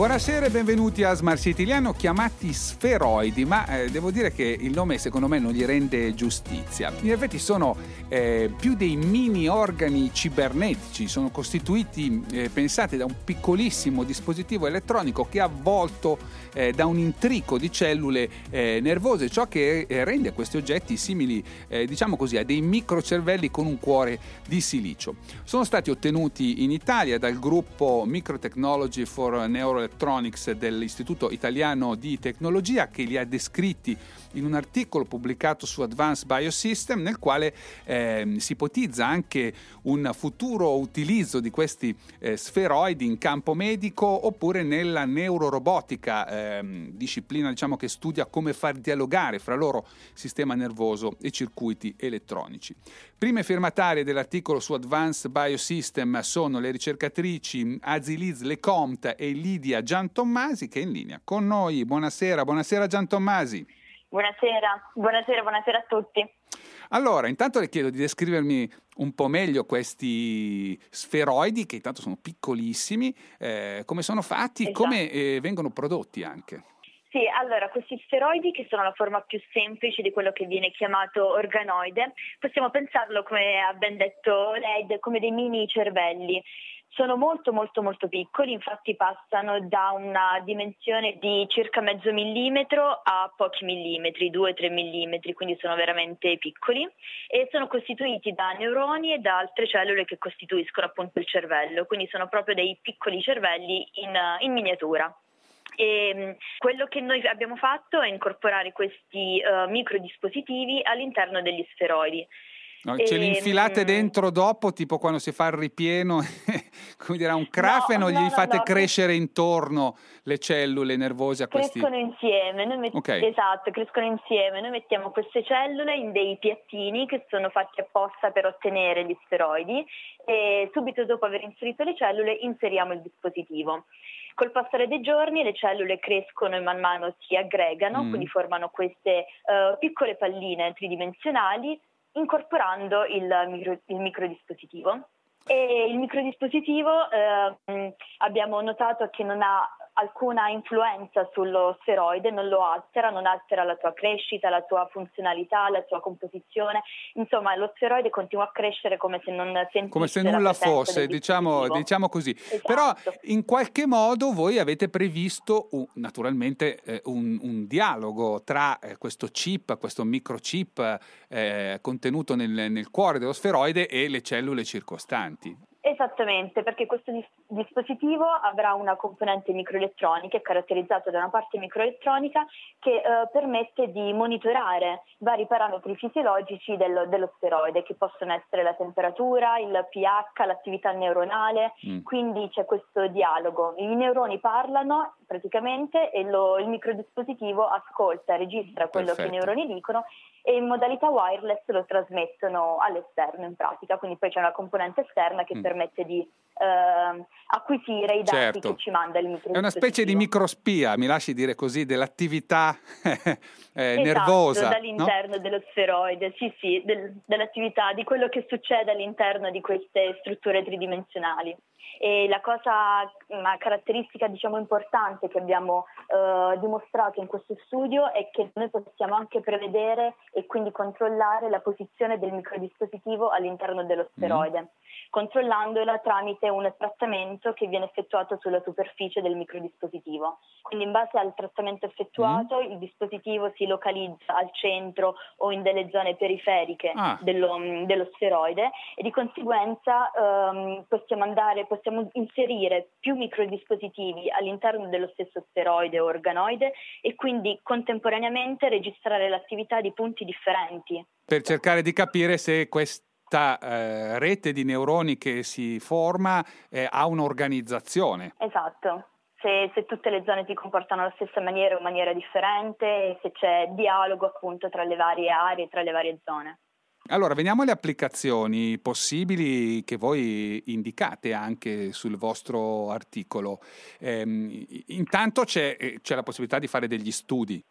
Buonasera 0.00 0.46
e 0.46 0.50
benvenuti 0.50 1.02
a 1.02 1.12
Smart 1.12 1.38
City. 1.38 1.66
Li 1.66 1.72
hanno 1.72 1.92
chiamati 1.92 2.54
sferoidi, 2.54 3.44
ma 3.44 3.66
eh, 3.66 3.90
devo 3.90 4.10
dire 4.10 4.32
che 4.32 4.44
il 4.44 4.72
nome 4.72 4.96
secondo 4.96 5.28
me 5.28 5.38
non 5.38 5.52
gli 5.52 5.62
rende 5.62 6.14
giustizia. 6.14 6.90
In 7.02 7.12
effetti 7.12 7.38
sono 7.38 7.76
eh, 8.08 8.50
più 8.58 8.74
dei 8.76 8.96
mini 8.96 9.46
organi 9.46 10.08
cibernetici, 10.10 11.06
sono 11.06 11.28
costituiti, 11.28 12.24
eh, 12.32 12.48
pensate, 12.48 12.96
da 12.96 13.04
un 13.04 13.14
piccolissimo 13.22 14.02
dispositivo 14.02 14.66
elettronico 14.66 15.28
che 15.28 15.36
è 15.36 15.42
avvolto 15.42 16.16
eh, 16.54 16.72
da 16.72 16.86
un 16.86 16.96
intrico 16.96 17.58
di 17.58 17.70
cellule 17.70 18.26
eh, 18.48 18.78
nervose, 18.80 19.28
ciò 19.28 19.48
che 19.48 19.84
eh, 19.86 20.02
rende 20.04 20.32
questi 20.32 20.56
oggetti 20.56 20.96
simili, 20.96 21.44
diciamo 21.68 22.16
così, 22.16 22.38
a 22.38 22.42
dei 22.42 22.62
microcervelli 22.62 23.50
con 23.50 23.66
un 23.66 23.78
cuore 23.78 24.18
di 24.48 24.62
silicio. 24.62 25.16
Sono 25.44 25.64
stati 25.64 25.90
ottenuti 25.90 26.62
in 26.62 26.70
Italia 26.70 27.18
dal 27.18 27.38
gruppo 27.38 28.04
Microtechnology 28.06 29.04
for 29.04 29.46
Neural 29.46 29.88
Electronics 29.90 30.52
dell'Istituto 30.52 31.30
Italiano 31.30 31.96
di 31.96 32.18
Tecnologia 32.18 32.88
che 32.88 33.02
li 33.02 33.16
ha 33.16 33.24
descritti 33.24 33.96
in 34.34 34.44
un 34.44 34.54
articolo 34.54 35.04
pubblicato 35.04 35.66
su 35.66 35.82
Advanced 35.82 36.26
Biosystem 36.26 37.02
nel 37.02 37.18
quale 37.18 37.52
eh, 37.84 38.36
si 38.38 38.52
ipotizza 38.52 39.04
anche 39.04 39.52
un 39.82 40.08
futuro 40.14 40.78
utilizzo 40.78 41.40
di 41.40 41.50
questi 41.50 41.94
eh, 42.20 42.36
sferoidi 42.36 43.04
in 43.04 43.18
campo 43.18 43.54
medico 43.54 44.26
oppure 44.26 44.62
nella 44.62 45.04
neurorobotica, 45.04 46.58
eh, 46.58 46.90
disciplina 46.92 47.48
diciamo, 47.48 47.76
che 47.76 47.88
studia 47.88 48.26
come 48.26 48.52
far 48.52 48.76
dialogare 48.76 49.40
fra 49.40 49.56
loro 49.56 49.86
sistema 50.12 50.54
nervoso 50.54 51.16
e 51.20 51.30
circuiti 51.30 51.94
elettronici. 51.98 52.74
Prime 53.18 53.42
firmatarie 53.42 54.04
dell'articolo 54.04 54.60
su 54.60 54.72
Advanced 54.72 55.30
Biosystem 55.30 56.20
sono 56.20 56.60
le 56.60 56.70
ricercatrici 56.70 57.78
Aziliz 57.82 58.40
Lecomte 58.40 59.16
e 59.16 59.32
Lidia 59.32 59.69
Giantommasi 59.78 60.68
che 60.68 60.80
è 60.80 60.82
in 60.82 60.90
linea 60.90 61.20
con 61.22 61.46
noi. 61.46 61.84
Buonasera, 61.84 62.42
buonasera 62.42 62.88
Giantommasi. 62.88 63.64
Buonasera, 64.08 64.90
buonasera, 64.94 65.42
buonasera 65.42 65.78
a 65.78 65.84
tutti. 65.88 66.28
Allora, 66.88 67.28
intanto 67.28 67.60
le 67.60 67.68
chiedo 67.68 67.90
di 67.90 67.98
descrivermi 67.98 68.68
un 68.96 69.14
po' 69.14 69.28
meglio 69.28 69.64
questi 69.64 70.76
sferoidi, 70.90 71.64
che 71.64 71.76
intanto 71.76 72.00
sono 72.00 72.18
piccolissimi, 72.20 73.14
eh, 73.38 73.82
come 73.86 74.02
sono 74.02 74.22
fatti 74.22 74.64
e 74.64 74.70
esatto. 74.70 74.82
come 74.82 75.08
eh, 75.08 75.38
vengono 75.40 75.70
prodotti 75.70 76.24
anche. 76.24 76.64
Sì, 77.10 77.22
allora 77.40 77.68
questi 77.70 78.00
sferoidi 78.04 78.52
che 78.52 78.66
sono 78.68 78.84
la 78.84 78.92
forma 78.92 79.20
più 79.20 79.40
semplice 79.52 80.00
di 80.00 80.12
quello 80.12 80.30
che 80.32 80.46
viene 80.46 80.70
chiamato 80.70 81.28
organoide, 81.28 82.12
possiamo 82.38 82.70
pensarlo 82.70 83.24
come 83.24 83.60
ha 83.60 83.72
ben 83.74 83.96
detto 83.96 84.52
lei, 84.52 84.86
come 85.00 85.18
dei 85.18 85.32
mini 85.32 85.66
cervelli. 85.66 86.40
Sono 86.92 87.16
molto 87.16 87.52
molto 87.52 87.82
molto 87.82 88.08
piccoli, 88.08 88.52
infatti 88.52 88.96
passano 88.96 89.60
da 89.68 89.92
una 89.92 90.40
dimensione 90.44 91.18
di 91.20 91.46
circa 91.48 91.80
mezzo 91.80 92.12
millimetro 92.12 93.00
a 93.04 93.32
pochi 93.34 93.64
millimetri, 93.64 94.30
2-3 94.30 94.72
millimetri, 94.72 95.32
quindi 95.32 95.56
sono 95.60 95.76
veramente 95.76 96.36
piccoli 96.38 96.86
e 97.28 97.48
sono 97.52 97.68
costituiti 97.68 98.32
da 98.32 98.50
neuroni 98.52 99.12
e 99.12 99.18
da 99.18 99.38
altre 99.38 99.68
cellule 99.68 100.04
che 100.04 100.18
costituiscono 100.18 100.86
appunto 100.86 101.20
il 101.20 101.26
cervello, 101.26 101.86
quindi 101.86 102.08
sono 102.08 102.26
proprio 102.28 102.56
dei 102.56 102.76
piccoli 102.82 103.22
cervelli 103.22 103.88
in, 103.94 104.18
in 104.40 104.52
miniatura. 104.52 105.14
E 105.76 106.12
mm, 106.14 106.30
quello 106.58 106.86
che 106.86 107.00
noi 107.00 107.26
abbiamo 107.26 107.56
fatto 107.56 108.00
è 108.00 108.08
incorporare 108.08 108.72
questi 108.72 109.40
uh, 109.40 109.70
microdispositivi 109.70 110.80
all'interno 110.82 111.40
degli 111.40 111.64
sferoidi. 111.72 112.26
No, 112.82 112.96
ce 112.96 113.18
li 113.18 113.26
infilate 113.26 113.84
dentro 113.84 114.30
dopo, 114.30 114.72
tipo 114.72 114.96
quando 114.96 115.18
si 115.18 115.32
fa 115.32 115.48
il 115.48 115.52
ripieno, 115.52 116.20
come 116.96 117.18
dire, 117.18 117.30
un 117.32 117.46
crafeno, 117.50 118.08
no, 118.08 118.18
no, 118.18 118.24
gli 118.24 118.30
fate 118.30 118.62
crescere 118.62 119.14
intorno 119.14 119.98
le 120.22 120.38
cellule 120.38 120.96
nervose 120.96 121.42
a 121.42 121.48
questi... 121.48 121.78
Crescono 121.78 122.00
insieme, 122.00 122.64
met... 122.78 122.94
okay. 122.94 123.22
esatto, 123.22 123.70
crescono 123.70 124.06
insieme. 124.06 124.62
Noi 124.62 124.70
mettiamo 124.70 125.10
queste 125.10 125.44
cellule 125.44 125.94
in 125.94 126.12
dei 126.12 126.38
piattini 126.38 127.06
che 127.06 127.26
sono 127.28 127.50
fatti 127.50 127.80
apposta 127.80 128.30
per 128.30 128.46
ottenere 128.46 129.04
gli 129.04 129.16
steroidi 129.26 129.84
e 130.24 130.70
subito 130.72 131.04
dopo 131.04 131.26
aver 131.26 131.42
inserito 131.42 131.84
le 131.84 131.94
cellule 131.94 132.32
inseriamo 132.32 132.94
il 132.94 133.02
dispositivo. 133.02 133.84
Col 134.34 134.52
passare 134.52 134.88
dei 134.88 135.02
giorni 135.02 135.42
le 135.42 135.52
cellule 135.52 135.98
crescono 135.98 136.56
e 136.56 136.60
man 136.60 136.80
mano 136.80 137.14
si 137.26 137.36
aggregano, 137.36 138.04
mm. 138.04 138.08
quindi 138.08 138.26
formano 138.26 138.70
queste 138.70 139.26
uh, 139.44 139.76
piccole 139.78 140.16
palline 140.16 140.72
tridimensionali 140.72 141.78
incorporando 142.12 143.04
il, 143.04 143.26
micro, 143.48 143.78
il 143.86 143.96
microdispositivo. 143.96 145.08
E 145.46 145.86
il 145.88 145.98
microdispositivo 145.98 147.10
eh, 147.10 147.94
abbiamo 148.18 148.60
notato 148.60 149.08
che 149.08 149.24
non 149.24 149.42
ha 149.42 149.68
alcuna 150.00 150.48
influenza 150.48 151.28
sullo 151.32 151.78
steroide, 151.82 152.30
non 152.30 152.48
lo 152.48 152.64
altera, 152.64 153.10
non 153.10 153.26
altera 153.26 153.62
la 153.64 153.76
tua 153.76 153.92
crescita, 153.92 154.48
la 154.48 154.62
tua 154.62 154.88
funzionalità, 154.90 155.68
la 155.68 155.82
tua 155.82 156.00
composizione. 156.00 156.82
Insomma, 157.14 157.54
lo 157.56 157.72
steroide 157.76 158.10
continua 158.10 158.44
a 158.44 158.50
crescere 158.52 158.96
come 158.96 159.20
se 159.24 159.30
non 159.30 159.52
sentisse 159.70 159.88
Come 159.88 160.08
se 160.08 160.22
nulla 160.22 160.52
fosse, 160.52 161.06
diciamo, 161.06 161.68
diciamo, 161.68 162.08
così. 162.08 162.30
Esatto. 162.30 162.62
Però 162.66 162.92
in 163.22 163.44
qualche 163.44 163.86
modo 163.86 164.32
voi 164.32 164.58
avete 164.58 164.88
previsto 164.88 165.68
uh, 165.70 165.88
naturalmente 165.94 166.80
eh, 166.84 167.00
un, 167.04 167.38
un, 167.42 167.66
dialogo 167.66 168.42
tra 168.42 168.78
eh, 168.78 168.96
questo 168.96 169.26
chip, 169.26 169.78
questo 169.78 170.04
microchip 170.04 170.98
eh, 171.28 171.78
contenuto 171.80 172.34
nel, 172.34 172.70
nel 172.70 172.90
cuore 172.90 173.18
dello 173.18 173.32
sferoide 173.32 173.86
e 173.86 174.08
le 174.08 174.22
cellule 174.22 174.64
circostanti. 174.64 175.68
Esattamente, 176.00 176.62
perché 176.62 176.86
questo 176.86 177.12
dis- 177.12 177.28
dispositivo 177.46 178.24
avrà 178.24 178.72
una 178.72 178.96
componente 178.96 179.52
microelettronica, 179.52 180.38
è 180.38 180.40
caratterizzata 180.40 181.10
da 181.10 181.18
una 181.18 181.28
parte 181.28 181.58
microelettronica 181.58 182.46
che 182.78 183.02
eh, 183.02 183.28
permette 183.30 183.92
di 183.92 184.10
monitorare 184.14 185.02
vari 185.18 185.46
parametri 185.46 185.94
fisiologici 185.96 186.78
dello, 186.78 187.04
dello, 187.04 187.30
steroide, 187.36 187.82
che 187.82 187.96
possono 187.96 188.32
essere 188.32 188.62
la 188.62 188.72
temperatura, 188.72 189.58
il 189.58 189.86
pH, 189.90 190.46
l'attività 190.46 190.90
neuronale, 190.92 191.74
mm. 191.86 192.00
quindi 192.02 192.48
c'è 192.48 192.64
questo 192.64 193.06
dialogo. 193.08 193.74
I 193.76 193.94
neuroni 193.94 194.38
parlano 194.38 195.16
praticamente 195.30 196.10
e 196.10 196.24
lo, 196.24 196.58
il 196.58 196.66
microdispositivo 196.66 197.64
ascolta, 197.64 198.34
registra 198.34 198.88
quello 198.88 199.14
Perfetto. 199.14 199.28
che 199.28 199.36
i 199.36 199.38
neuroni 199.38 199.72
dicono 199.72 200.04
e 200.42 200.56
in 200.56 200.66
modalità 200.66 201.08
wireless 201.08 201.62
lo 201.66 201.84
trasmettono 201.84 202.78
all'esterno 202.80 203.44
in 203.44 203.54
pratica, 203.54 203.96
quindi 203.96 204.16
poi 204.16 204.30
c'è 204.30 204.40
una 204.40 204.50
componente 204.50 205.02
esterna 205.02 205.44
che 205.44 205.56
mm. 205.56 205.62
permette 205.62 206.04
di 206.04 206.18
eh, 206.18 207.24
acquisire 207.46 208.14
i 208.14 208.22
dati 208.24 208.36
certo. 208.36 208.72
che 208.72 208.76
ci 208.78 208.90
manda 208.90 209.20
il 209.20 209.26
microdispositivo. 209.26 209.54
È 209.54 209.58
una 209.58 209.70
specie 209.70 210.04
di 210.04 210.16
microspia, 210.16 210.96
mi 210.96 211.06
lasci 211.06 211.32
dire 211.32 211.54
così, 211.54 211.86
dell'attività 211.86 212.76
eh, 213.04 213.38
esatto, 213.74 214.02
nervosa. 214.02 214.68
dall'interno 214.68 215.36
no? 215.36 215.40
dello 215.40 215.62
sferoide, 215.70 216.34
sì 216.38 216.52
sì, 216.58 216.82
del, 216.84 217.20
dell'attività, 217.24 217.92
di 217.92 218.02
quello 218.02 218.28
che 218.28 218.46
succede 218.48 218.90
all'interno 218.90 219.48
di 219.50 219.60
queste 219.60 220.16
strutture 220.20 220.64
tridimensionali. 220.64 221.56
E 221.98 222.28
la 222.28 222.40
cosa, 222.40 223.10
una 223.28 223.56
caratteristica 223.58 224.26
diciamo 224.26 224.58
importante 224.58 225.28
che 225.28 225.38
abbiamo 225.38 225.86
eh, 226.06 226.58
dimostrato 226.58 227.20
in 227.20 227.26
questo 227.26 227.56
studio 227.66 228.10
è 228.12 228.30
che 228.30 228.50
noi 228.54 228.70
possiamo 228.70 229.14
anche 229.14 229.40
prevedere 229.40 230.14
e 230.32 230.46
quindi 230.46 230.72
controllare 230.72 231.50
la 231.50 231.60
posizione 231.60 232.18
del 232.18 232.32
microdispositivo 232.32 233.28
all'interno 233.28 233.84
dello 233.84 234.04
mm. 234.04 234.16
steroide. 234.16 234.60
Mm 234.60 234.64
controllandola 235.10 235.98
tramite 235.98 236.48
un 236.48 236.72
trattamento 236.76 237.52
che 237.52 237.66
viene 237.66 237.86
effettuato 237.86 238.38
sulla 238.40 238.62
superficie 238.62 239.20
del 239.20 239.36
microdispositivo. 239.36 240.38
Quindi 240.62 240.86
in 240.86 240.92
base 240.92 241.18
al 241.18 241.34
trattamento 241.34 241.86
effettuato 241.86 242.60
mm. 242.60 242.70
il 242.70 242.78
dispositivo 242.78 243.52
si 243.56 243.66
localizza 243.66 244.36
al 244.36 244.50
centro 244.52 245.16
o 245.38 245.50
in 245.50 245.62
delle 245.62 245.88
zone 245.90 246.16
periferiche 246.16 246.92
ah. 246.94 247.18
dello, 247.22 247.58
dello, 247.86 248.08
steroide 248.14 248.70
e 248.94 249.02
di 249.02 249.10
conseguenza 249.10 250.10
um, 250.14 250.84
possiamo, 250.88 251.24
andare, 251.24 251.66
possiamo 251.66 252.08
inserire 252.12 252.90
più 253.00 253.16
microdispositivi 253.16 254.30
all'interno 254.30 254.88
dello 254.88 255.08
stesso 255.12 255.44
steroide 255.50 255.98
o 256.00 256.06
organoide 256.06 256.72
e 257.00 257.14
quindi 257.14 257.58
contemporaneamente 257.62 258.68
registrare 258.68 259.28
l'attività 259.28 259.80
di 259.80 259.92
punti 259.92 260.24
differenti. 260.24 261.04
Per 261.24 261.42
cercare 261.42 261.82
di 261.82 261.92
capire 261.92 262.38
se 262.38 262.68
questo 262.68 263.09
questa 263.30 263.58
eh, 263.60 264.18
rete 264.18 264.52
di 264.52 264.64
neuroni 264.64 265.16
che 265.16 265.44
si 265.44 265.78
forma 265.78 266.44
eh, 266.68 266.88
ha 266.90 267.06
un'organizzazione. 267.06 268.34
Esatto. 268.38 269.06
Se, 269.40 269.70
se, 269.72 269.86
tutte 269.86 270.10
le 270.10 270.24
zone 270.26 270.44
si 270.46 270.52
comportano 270.52 271.02
alla 271.02 271.12
stessa 271.14 271.40
maniera 271.40 271.76
o 271.76 271.78
in 271.78 271.84
maniera 271.84 272.12
differente 272.12 273.18
se 273.22 273.30
c'è 273.30 273.68
dialogo 273.74 274.26
appunto 274.26 274.68
tra 274.68 274.82
le 274.82 274.96
varie 274.96 275.30
aree, 275.30 275.68
tra 275.68 275.82
le 275.82 275.92
varie 275.92 276.18
zone. 276.24 276.58
Allora, 277.08 277.34
veniamo 277.34 277.62
alle 277.62 277.70
applicazioni 277.70 278.78
possibili 278.78 279.82
che 279.84 279.96
voi 279.96 280.62
indicate 280.66 281.32
anche 281.32 281.92
sul 281.92 282.16
vostro 282.18 282.90
articolo. 282.90 283.60
Eh, 283.98 284.22
intanto 284.88 285.44
c'è, 285.44 285.76
c'è 286.02 286.14
la 286.14 286.22
possibilità 286.22 286.58
di 286.58 286.66
fare 286.66 286.88
degli 286.88 287.10
studi 287.12 287.64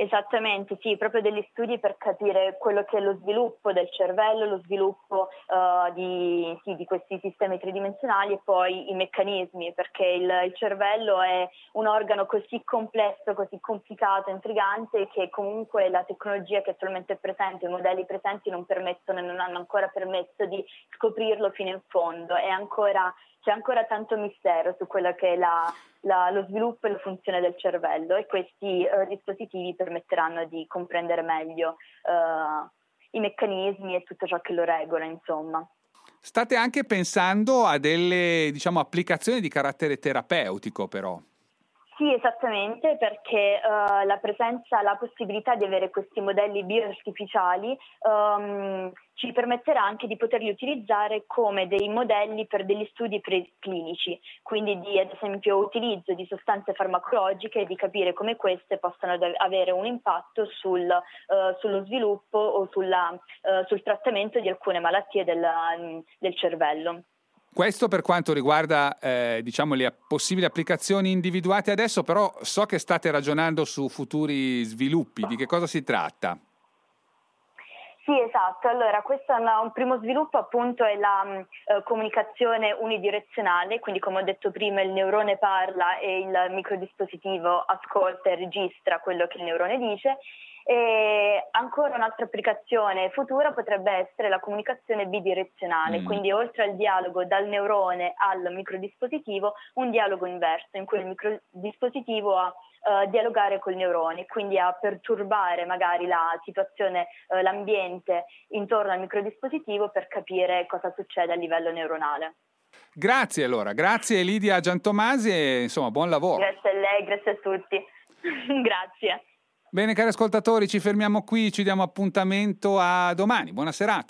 Esattamente, 0.00 0.78
sì, 0.80 0.96
proprio 0.96 1.20
degli 1.20 1.46
studi 1.50 1.78
per 1.78 1.98
capire 1.98 2.56
quello 2.58 2.84
che 2.84 2.96
è 2.96 3.00
lo 3.00 3.16
sviluppo 3.16 3.70
del 3.70 3.90
cervello, 3.90 4.46
lo 4.46 4.60
sviluppo 4.60 5.28
uh, 5.48 5.92
di, 5.92 6.58
sì, 6.64 6.74
di, 6.74 6.86
questi 6.86 7.18
sistemi 7.20 7.58
tridimensionali 7.58 8.32
e 8.32 8.40
poi 8.42 8.90
i 8.90 8.94
meccanismi, 8.94 9.74
perché 9.74 10.06
il, 10.06 10.24
il, 10.46 10.56
cervello 10.56 11.20
è 11.20 11.46
un 11.72 11.86
organo 11.86 12.24
così 12.24 12.62
complesso, 12.64 13.34
così 13.34 13.60
complicato, 13.60 14.30
intrigante, 14.30 15.06
che 15.08 15.28
comunque 15.28 15.90
la 15.90 16.02
tecnologia 16.04 16.62
che 16.62 16.70
attualmente 16.70 17.12
è 17.12 17.16
presente, 17.16 17.66
i 17.66 17.68
modelli 17.68 18.06
presenti 18.06 18.48
non 18.48 18.64
permettono 18.64 19.18
e 19.18 19.22
non 19.22 19.38
hanno 19.38 19.58
ancora 19.58 19.88
permesso 19.88 20.46
di 20.46 20.64
scoprirlo 20.96 21.50
fino 21.50 21.68
in 21.68 21.80
fondo. 21.88 22.32
Ancora, 22.32 23.14
c'è 23.42 23.50
ancora 23.50 23.84
tanto 23.84 24.16
mistero 24.16 24.74
su 24.78 24.86
quello 24.86 25.14
che 25.14 25.34
è 25.34 25.36
la, 25.36 25.70
la, 26.00 26.30
lo 26.30 26.44
sviluppo 26.48 26.86
e 26.86 26.92
la 26.92 26.98
funzione 26.98 27.40
del 27.40 27.54
cervello 27.56 28.16
e 28.16 28.26
questi 28.26 28.86
uh, 28.86 29.06
dispositivi 29.08 29.74
permetteranno 29.74 30.46
di 30.46 30.64
comprendere 30.66 31.22
meglio 31.22 31.76
uh, 32.02 32.68
i 33.10 33.20
meccanismi 33.20 33.94
e 33.94 34.02
tutto 34.02 34.26
ciò 34.26 34.40
che 34.40 34.52
lo 34.52 34.64
regola, 34.64 35.04
insomma. 35.04 35.66
State 36.20 36.54
anche 36.54 36.84
pensando 36.84 37.64
a 37.64 37.78
delle 37.78 38.50
diciamo, 38.52 38.78
applicazioni 38.78 39.40
di 39.40 39.48
carattere 39.48 39.98
terapeutico, 39.98 40.86
però. 40.88 41.20
Sì, 42.00 42.14
esattamente, 42.14 42.96
perché 42.96 43.60
uh, 43.62 44.06
la 44.06 44.16
presenza, 44.16 44.80
la 44.80 44.96
possibilità 44.96 45.54
di 45.54 45.66
avere 45.66 45.90
questi 45.90 46.22
modelli 46.22 46.64
bioartificiali 46.64 47.76
um, 48.08 48.90
ci 49.12 49.30
permetterà 49.32 49.82
anche 49.82 50.06
di 50.06 50.16
poterli 50.16 50.48
utilizzare 50.48 51.24
come 51.26 51.68
dei 51.68 51.90
modelli 51.90 52.46
per 52.46 52.64
degli 52.64 52.88
studi 52.92 53.20
preclinici, 53.20 54.18
quindi 54.42 54.80
di 54.80 54.98
ad 54.98 55.10
esempio 55.12 55.58
utilizzo 55.58 56.14
di 56.14 56.24
sostanze 56.24 56.72
farmacologiche 56.72 57.60
e 57.60 57.66
di 57.66 57.76
capire 57.76 58.14
come 58.14 58.36
queste 58.36 58.78
possano 58.78 59.18
avere 59.36 59.70
un 59.70 59.84
impatto 59.84 60.46
sul, 60.46 60.88
uh, 60.88 61.58
sullo 61.58 61.84
sviluppo 61.84 62.38
o 62.38 62.66
sulla, 62.70 63.10
uh, 63.10 63.66
sul 63.66 63.82
trattamento 63.82 64.40
di 64.40 64.48
alcune 64.48 64.80
malattie 64.80 65.24
del, 65.24 65.46
del 66.18 66.34
cervello. 66.34 67.02
Questo 67.52 67.88
per 67.88 68.02
quanto 68.02 68.32
riguarda 68.32 68.96
eh, 69.00 69.40
diciamo, 69.42 69.74
le 69.74 69.92
possibili 70.06 70.46
applicazioni 70.46 71.10
individuate 71.10 71.72
adesso, 71.72 72.04
però 72.04 72.32
so 72.42 72.64
che 72.64 72.78
state 72.78 73.10
ragionando 73.10 73.64
su 73.64 73.88
futuri 73.88 74.62
sviluppi, 74.62 75.26
di 75.26 75.36
che 75.36 75.46
cosa 75.46 75.66
si 75.66 75.82
tratta? 75.82 76.38
Sì, 78.04 78.18
esatto. 78.18 78.66
Allora, 78.66 79.02
questo 79.02 79.32
è 79.32 79.36
un 79.36 79.72
primo 79.72 79.98
sviluppo 79.98 80.38
appunto 80.38 80.84
è 80.84 80.96
la 80.96 81.22
uh, 81.24 81.82
comunicazione 81.82 82.72
unidirezionale, 82.72 83.78
quindi 83.78 84.00
come 84.00 84.20
ho 84.20 84.24
detto 84.24 84.50
prima 84.50 84.80
il 84.80 84.90
neurone 84.90 85.36
parla 85.36 85.98
e 85.98 86.20
il 86.20 86.46
microdispositivo 86.50 87.60
ascolta 87.60 88.30
e 88.30 88.36
registra 88.36 89.00
quello 89.00 89.26
che 89.26 89.38
il 89.38 89.44
neurone 89.44 89.76
dice 89.76 90.18
e 90.64 91.48
ancora 91.52 91.94
un'altra 91.94 92.24
applicazione 92.24 93.10
futura 93.10 93.52
potrebbe 93.52 93.90
essere 93.90 94.28
la 94.28 94.40
comunicazione 94.40 95.06
bidirezionale, 95.06 96.00
mm. 96.00 96.04
quindi 96.04 96.32
oltre 96.32 96.64
al 96.64 96.76
dialogo 96.76 97.24
dal 97.24 97.46
neurone 97.46 98.14
al 98.16 98.52
microdispositivo, 98.52 99.54
un 99.74 99.90
dialogo 99.90 100.26
inverso 100.26 100.76
in 100.76 100.84
cui 100.84 100.98
il 100.98 101.06
microdispositivo 101.06 102.36
ha 102.36 102.54
Uh, 102.80 103.06
dialogare 103.10 103.58
col 103.58 103.74
neurone, 103.74 104.24
quindi 104.24 104.58
a 104.58 104.72
perturbare 104.72 105.66
magari 105.66 106.06
la 106.06 106.32
situazione, 106.44 107.08
uh, 107.28 107.42
l'ambiente 107.42 108.24
intorno 108.52 108.90
al 108.92 109.00
microdispositivo 109.00 109.90
per 109.90 110.08
capire 110.08 110.64
cosa 110.64 110.90
succede 110.96 111.34
a 111.34 111.36
livello 111.36 111.70
neuronale. 111.72 112.36
Grazie 112.94 113.44
allora, 113.44 113.74
grazie 113.74 114.22
Lidia 114.22 114.60
Giantomasi 114.60 115.30
e 115.30 115.62
insomma 115.64 115.90
buon 115.90 116.08
lavoro. 116.08 116.38
Grazie 116.38 116.70
a 116.70 116.72
lei, 116.72 117.04
grazie 117.04 117.30
a 117.32 117.34
tutti. 117.34 117.84
grazie. 118.62 119.24
Bene 119.72 119.94
cari 119.94 120.08
ascoltatori, 120.08 120.66
ci 120.66 120.80
fermiamo 120.80 121.22
qui, 121.22 121.52
ci 121.52 121.62
diamo 121.62 121.84
appuntamento 121.84 122.80
a 122.80 123.14
domani. 123.14 123.52
Buona 123.52 123.70
serata. 123.70 124.08